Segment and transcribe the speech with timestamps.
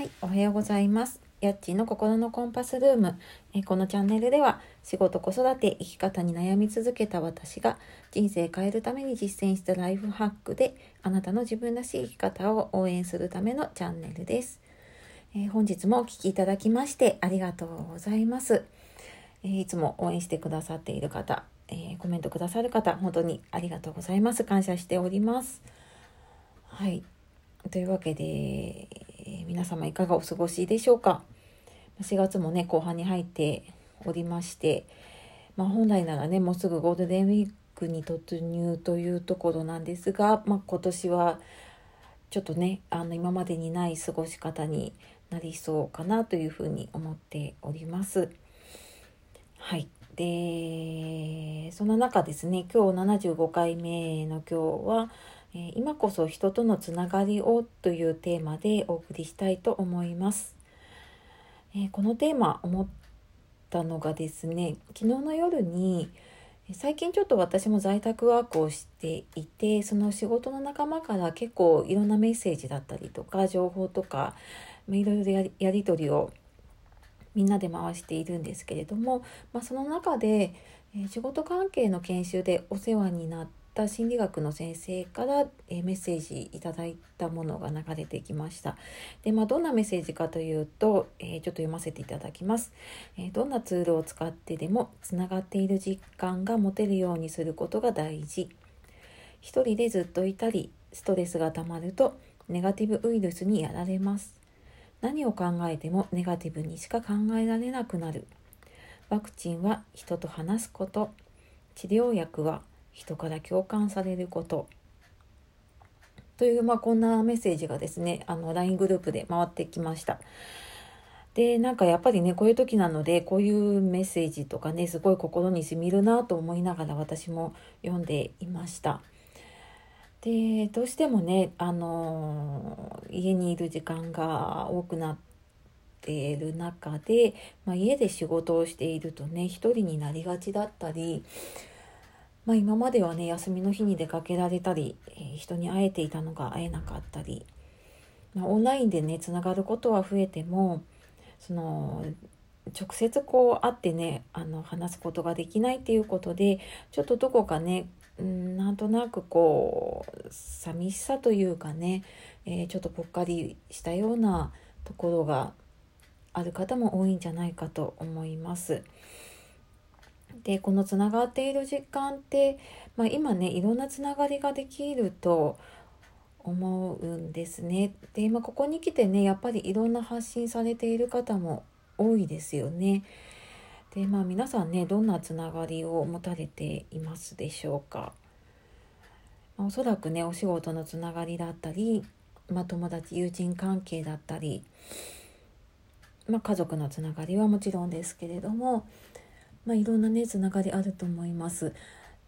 [0.00, 1.20] はい、おはようございます。
[1.42, 3.18] やっちの心のコンパスルーム。
[3.52, 7.76] えこのチャンネルでは仕事、子育て、生き方に悩み続けた私が
[8.10, 14.58] 人生変えるために実践したライフハックであなたの自分らしい生き方を応援するためのチャンネルです。
[15.36, 18.64] え本日もお聴きいただきましてありがとうございます。
[19.42, 24.44] えいつも応援してくださっている方、えコメントくださる方、本当にありがとうございます。
[24.44, 25.60] 感謝しております。
[26.68, 27.02] はい。
[27.70, 28.88] というわけで、
[29.50, 31.24] 皆様いかがお過ごしでしょうか
[32.00, 33.64] ？4月もね後半に入って
[34.04, 34.86] おりまして、
[35.56, 41.40] まあ、本来ならねもうすぐゴールデンウィークに突入というところなんですが、まあ、今年は
[42.30, 44.92] ちょっとねあの今までにない過ごし方に
[45.30, 48.30] なりそうかなというふうに思っております。
[49.58, 55.10] はいでそんな中ですね今日75回目の今日は
[55.54, 60.54] え今こそ人とのつながりをというテーマでお送りしたいと思います。
[61.74, 62.86] えこのテーマ思っ
[63.68, 66.10] たのがですね昨日の夜に
[66.72, 74.34] 最近ちょっと私も在宅ワークをしていてその仕事の仲間から結構いろんなメッセージだったりとか情報とか
[74.88, 76.32] いろいろやり取りを
[77.34, 80.52] みんなで回しているんですけれども、まあ、その中で、
[81.08, 83.48] 仕事関係の研修でお世話になっ
[83.80, 88.76] た心理学の先生から、えメッセージいただいたものが流れてきました。
[89.22, 92.72] で、まあ、どんなメッセージかというと、えちょっと読ませていただきます、
[93.16, 98.50] えどんなツールを使ってでもつながっている実感が持てるようにすることが大事。
[99.40, 104.34] 一人でずっといたり、ストレスがたまるとネガティブウイルスにやられます。
[105.00, 108.26] 何を考えてもネガティブにしか考えられなくなる。
[109.08, 111.10] ワクチンは人と話すこと。
[111.74, 112.60] 治療薬は
[112.92, 114.68] 人から共感されること。
[116.36, 120.20] という、まあ、こんなメッセージがですね、あの、LINE グループで回ってきました。
[121.34, 129.00] で、なんかやっぱりね、こういう時なので、こういうメッセージとかね、すごい心に染みるなと思いながら私も読んでいました。
[130.22, 135.16] で、どうしてもね、あの家にいる時間が多くなっ
[136.00, 137.34] ている中で、
[137.64, 141.24] まあ、家で仕事をしているとね、一人になりがちだったり、
[142.46, 147.46] まあ、今まではね、休みの日に出かけられたり、えー人に会えていたのが会えなかったり、
[148.34, 150.82] まあ、オンラインでね、つながることは増えても、
[151.38, 152.04] その、
[152.78, 156.60] 直接こう会ってねあの話すことができないっていうことで
[156.92, 162.02] ちょっとどこかねうんなんとなくこう寂しさというかね、
[162.44, 164.52] えーちょっとぽっかりしたような
[164.84, 165.52] ところが
[166.32, 168.82] ある方も多いんじゃないかと思います。
[170.44, 172.58] でこのつながっている実感って、
[172.96, 175.58] まあ、今ねいろんなつながりができると
[176.38, 177.94] 思うんですね。
[178.14, 181.64] で、まあ、ここに来てねやっぱりいろんな発信されている方も
[181.98, 183.04] 多いですよね。
[183.94, 188.12] でまあ皆さんねどんなつながりを持たれていますでしょうか。
[189.58, 192.04] まあおそらくねお仕事のつながりだったり、
[192.48, 194.62] まあ、友達友人関係だったり、
[196.28, 198.86] まあ、家族のつながりはもちろんですけれども、
[199.66, 201.72] まあ、いろんなねつながりあると思います。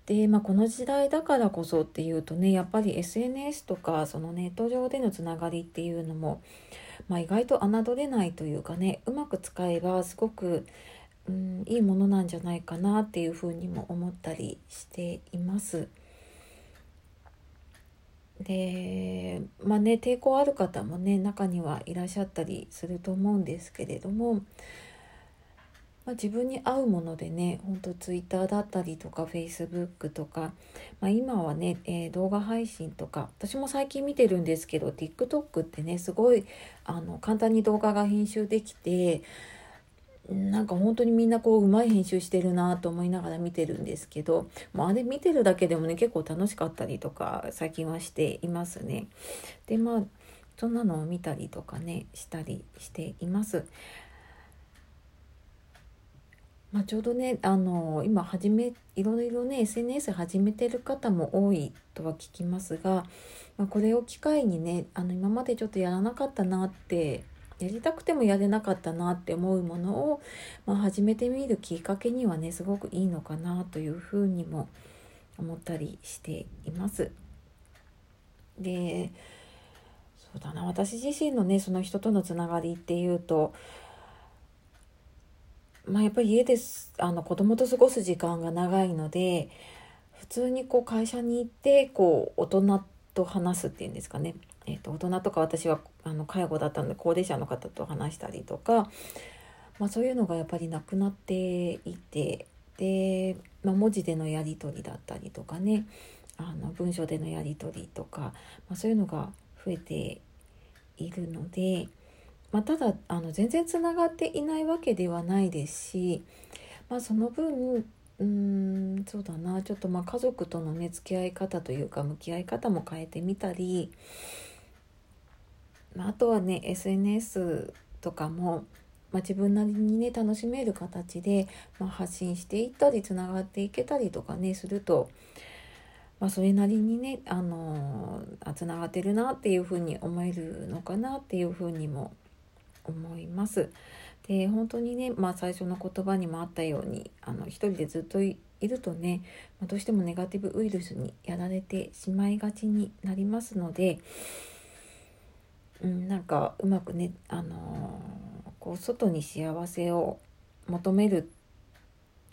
[0.07, 6.43] で、まあ、この時代だからこそっていうとねやっぱり SNS とかそのネット上でのつながりっていうのも、
[7.09, 10.67] まあ、意外と侮れないというかねうまく使えばすごく、
[11.29, 15.89] うん、いいものなんじゃないかなっていうふうにも思ったりしています。
[18.41, 24.41] でまあね抵抗ある方もね中にはいらっしゃったりすると思うんですけれども、
[26.05, 30.53] まあ、自分に合うものでねほんと Twitter だったりとか Facebook とか、
[31.01, 36.45] まあ、今はね、えー動画配信とか私も最近見てるんですけど TikTok ってねすごい
[36.85, 39.23] あの簡単に動画が編集できて
[40.29, 49.07] なんか本当にみんなこううまい編集してるなと思いながら見てるんですけど、ま、あれ見てるだけでもね結構楽しかったりとか最近はしていますね。
[49.67, 50.03] でまあ
[50.57, 53.65] そんなのを見たりとかねしたりしています。
[56.73, 63.05] まあ、ちょうどねあの今始めいろいろね SNS 始めてる方も多いとは聞きますが、
[63.59, 67.25] まあ、これを機会にねあの今までちょっとやらなかったなって
[67.59, 70.23] やりたくてもやれなかったなって思うものを、
[70.65, 74.69] まあ、始めてみるきっかけにはねすごくいいのかなというふうにも
[75.39, 77.11] 思ったりしています。
[78.59, 79.13] で
[80.17, 83.53] そうだな私自身のねその人とのつながりっていうと
[85.87, 89.51] まあやっぱり家ですあの子供と過ごす時間が長いので
[90.21, 92.85] 普通にこう会社に行ってこう大人
[93.15, 94.35] と話すっていうんですかね。
[94.67, 98.89] えーと、大人とか私はあの介護だったので高齢者の方と話したりとか、
[99.81, 102.47] まあ、そういうのがやっぱりなくなっていて
[102.77, 105.87] で、まあ、文字でのやり取りだったりとかね
[106.37, 108.31] あの文章でのやり取りとか、ま
[108.75, 109.31] あ、そういうのが
[109.65, 110.21] 増えて
[110.97, 111.89] いるので、
[112.53, 116.23] まあ、ただあの全然つながっていないわけではないですし、
[116.91, 117.85] まあ、その分
[118.19, 123.91] うんそうだなちょっとまあ家族とのね付き合い方というか向き合い方も変えてみたり、
[125.97, 127.73] まあ、あとはね SNS
[128.03, 128.65] とかも、
[129.11, 135.11] まあ、自分なりにね楽しめる形で、まあ、発信していったりつながっていけたりとかねすると、
[136.21, 138.23] まあ、それなりにねあの
[138.55, 142.13] つながってるなっていうふうに思えるのかなっていうふうにも
[142.85, 143.71] 思います。
[144.29, 149.23] で本当にね、まあ、最初の言葉にもあったようにあの一人でずっといるとね、
[149.61, 153.99] まあ、どうしてもネガティブウイルスにやられてしまいがちになりますので、
[155.83, 160.19] うん、なんかうまくね、あのー、こう外に幸せを
[160.69, 161.29] 求める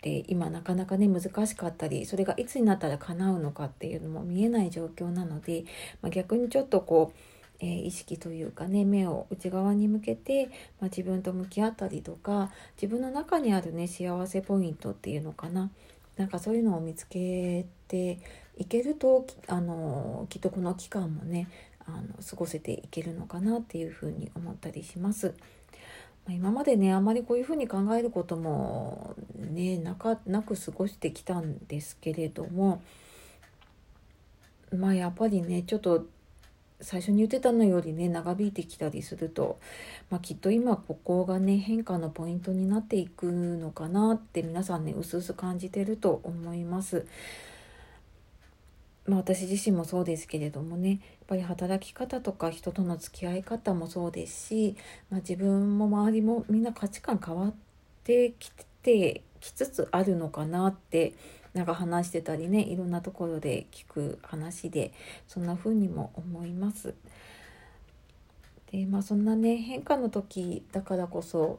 [0.02, 5.64] て今なかなかね難しかったりそれがいつになったら叶うのかっていうのも見えない状況なので、
[6.00, 10.46] まあ、逆にちょっとこうえー、意識というかね目を内側に向けて、
[10.80, 15.70] まあ、自分と向き合ったりとか自分の中にあるね幸せポイントっていうのかな
[16.16, 18.18] なんかそういうのを見つけて
[18.56, 21.48] いけるとあのきっとこの期間もね
[21.86, 25.34] あの過ごせていけるのかなっていうふうに思ったりします。
[26.26, 32.82] ま今までねあまりこういうふうに考えることもねなかなく過ごしてきたんですけれども
[34.76, 36.06] まあやっぱりねちょっと
[36.82, 39.58] 最初に言ってたのよりね長引いてきたりすると、
[40.10, 47.06] まあ、きっと今ここがね変化のポイントになっていくのかなって皆さんねうすうす感じてると思います。
[49.06, 54.76] まあ、私自身もそうですけれどもねやっぱり働き方とか人との付き合い方もそうですし、
[55.10, 57.54] まあ、自分も周りもみんな価値観変わっ
[58.04, 61.14] てきてきつつあるのかなって
[61.54, 64.92] なんか話してたりねいろんなところで聞く話で
[65.26, 66.94] そんな風にも思います。
[68.70, 71.58] でまあそんなね変化の時だからこそ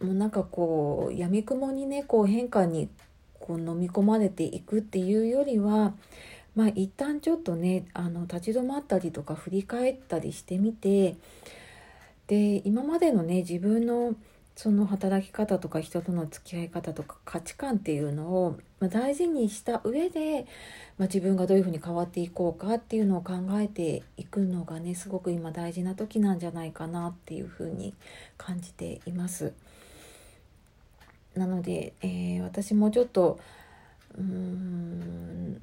[0.00, 2.88] もうなんかこうやみくもにねこう変化に
[3.40, 5.94] こう飲み込まれていくっていうよりは
[6.54, 11.16] まあ一旦ちょっとねあの立ち止まったりとか振り返ったりしてみて
[12.26, 14.14] で今までのね自分の
[14.58, 20.46] その働き方とか人との付き合い方とか価値観っていうのを、ま大事にした上で、
[20.98, 27.94] まあ、自分がどういうふうに変わっていこうかっていうのを考えていくのがねすごく今大事な時なんじゃないかなっていうふうに
[28.36, 29.52] 感じています。
[31.36, 33.38] なので、えー、私もちょっと
[34.16, 35.62] うーん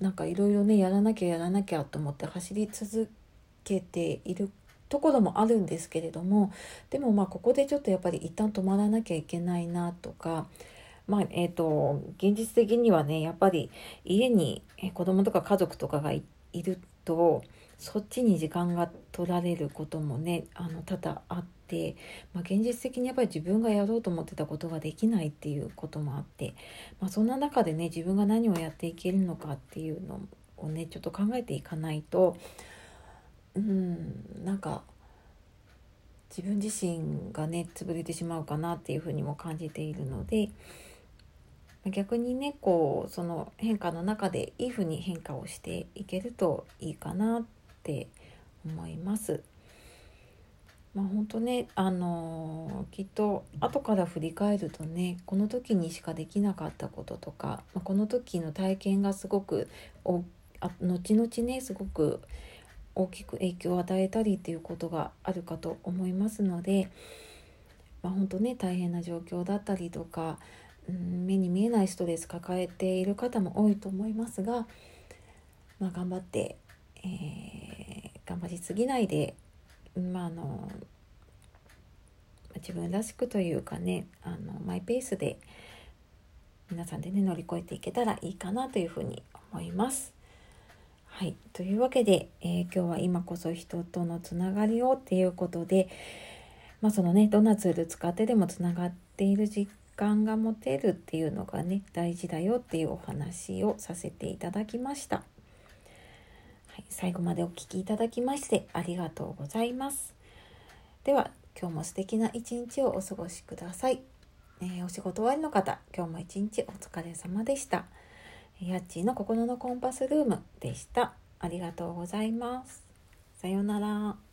[0.00, 3.08] なんかいろいろねやらなきゃやらなきゃと思って走り続
[3.62, 4.50] けている
[4.88, 6.52] ところもあるんですけれども
[6.90, 10.46] でもまあここでちょっとやっぱり一旦止まらなきゃいけないなとか
[11.06, 13.70] まあえーと、現実的にはねやっぱり
[14.04, 14.62] 家に
[14.92, 16.24] 子供とか家族とかがい
[16.54, 17.44] ると
[17.78, 21.94] そっちに時間が取られることもねあの多々あって、
[22.32, 26.54] まあ、現実的にやっぱり自分がやろうと思ってたことができないっていうこともあって、
[27.00, 30.20] まあ、そんな中でね自分が何をやっていけるのかっていうの
[30.56, 32.36] をねちょっと考えていかないと
[33.56, 34.82] うんなんか
[36.30, 40.50] 自分自身がね潰れてしまうかなっていうふうにも感じているので
[41.90, 47.44] 逆にねこうその変化の中でいいふうに変化をしていけるといいかなっ
[47.82, 48.08] て
[48.64, 49.42] 思います。
[50.94, 59.68] まあ本当ねあのー、きっと後から振り返るとねこの時にしかできなかったこととか、まあ、この時の体験がすごく
[60.04, 60.24] お
[60.60, 62.20] あ後々ねすごく
[62.96, 66.88] 大きく影響を与えたりっていうことがあるかと思いますので、
[68.02, 70.38] まあ、本当ね大変な状況だったりとか、
[70.88, 74.66] うん、目に見えないストレス抱えている方も多いと思いますが、
[75.78, 76.56] まあ、頑張って、
[77.04, 79.34] えー、頑張りすぎないで、
[79.94, 80.70] まあ、あの
[82.56, 85.38] 自分らしくというかねあのマイペースで
[86.70, 89.22] 皆さんでね乗り越えていけたらいいかなというふうに
[89.52, 90.15] 思います。
[91.18, 95.88] はい、というわけで、えー、今日は今こそ人とのつながりをっていうことで、
[96.82, 105.16] まあ、そのねどんなツール使ってでもつながっている実感が持てるっていうのがね大事だよっていうお話をさせていただきました。
[105.16, 105.22] は
[106.80, 110.12] い、最後までお聴きいただきましてありがとうございます。
[111.04, 114.02] では今日も素敵な一日をお過ごしください。
[114.60, 117.86] えー、お仕事終わりの方今日も一日お疲れ様でした。
[118.60, 121.12] ヤッチーの心のコンパスルームでした。
[121.38, 122.82] ありがとうございます。
[123.34, 124.25] さようなら。